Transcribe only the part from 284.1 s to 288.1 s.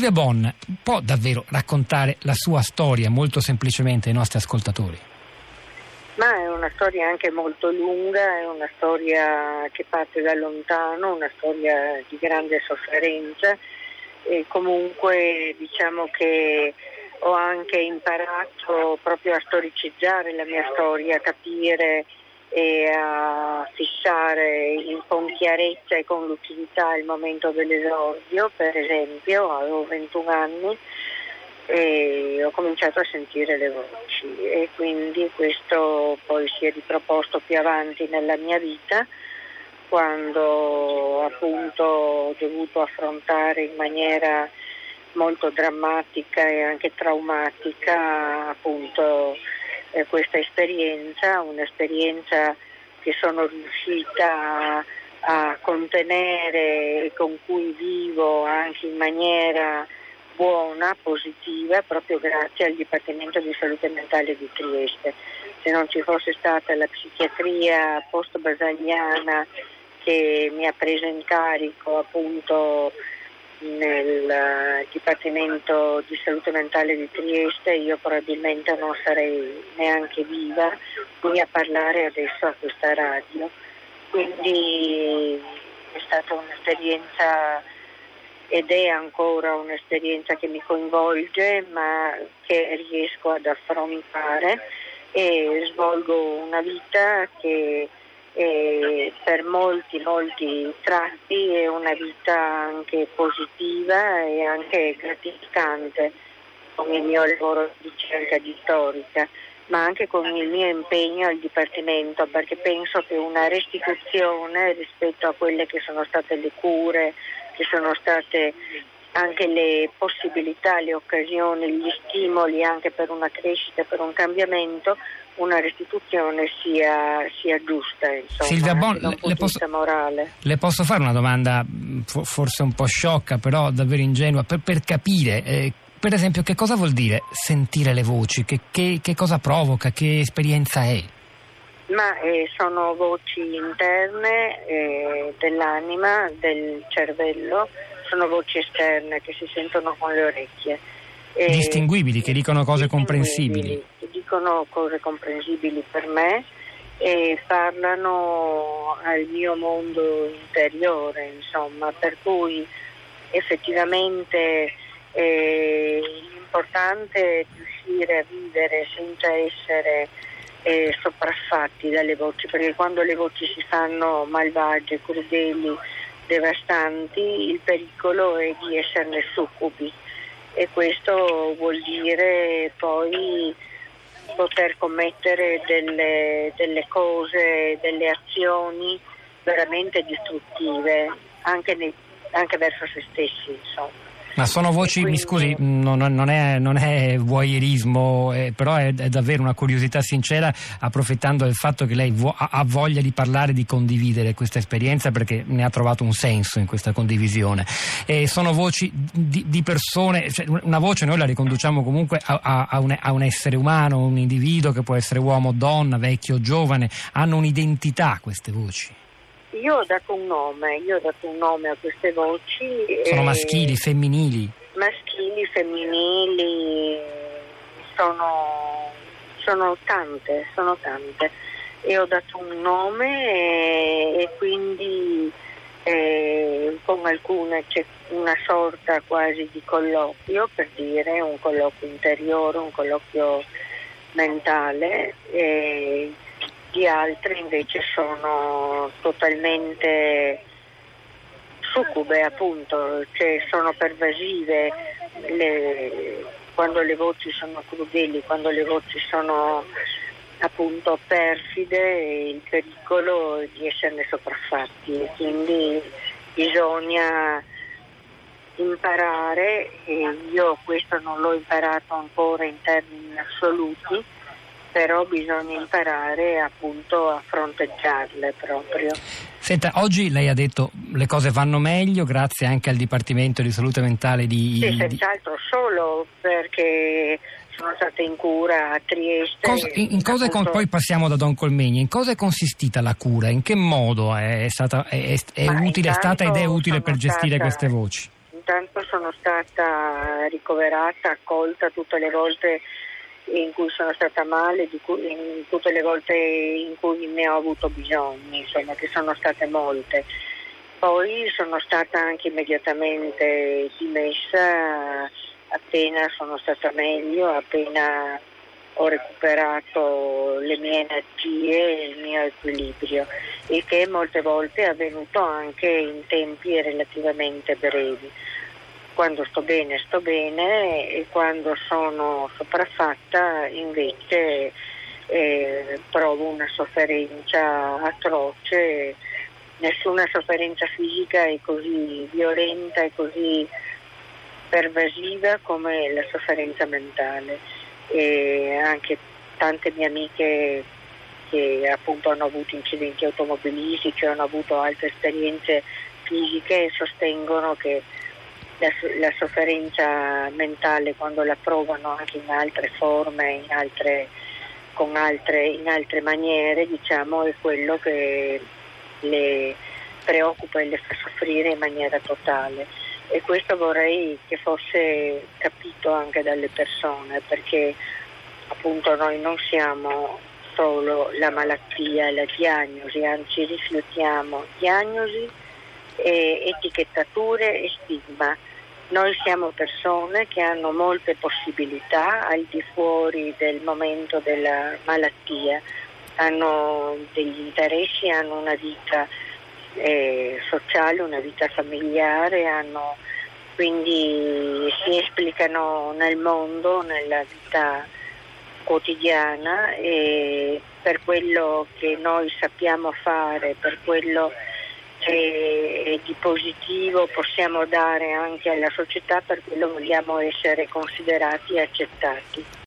di... Sì, senz'altro solo perché sono stata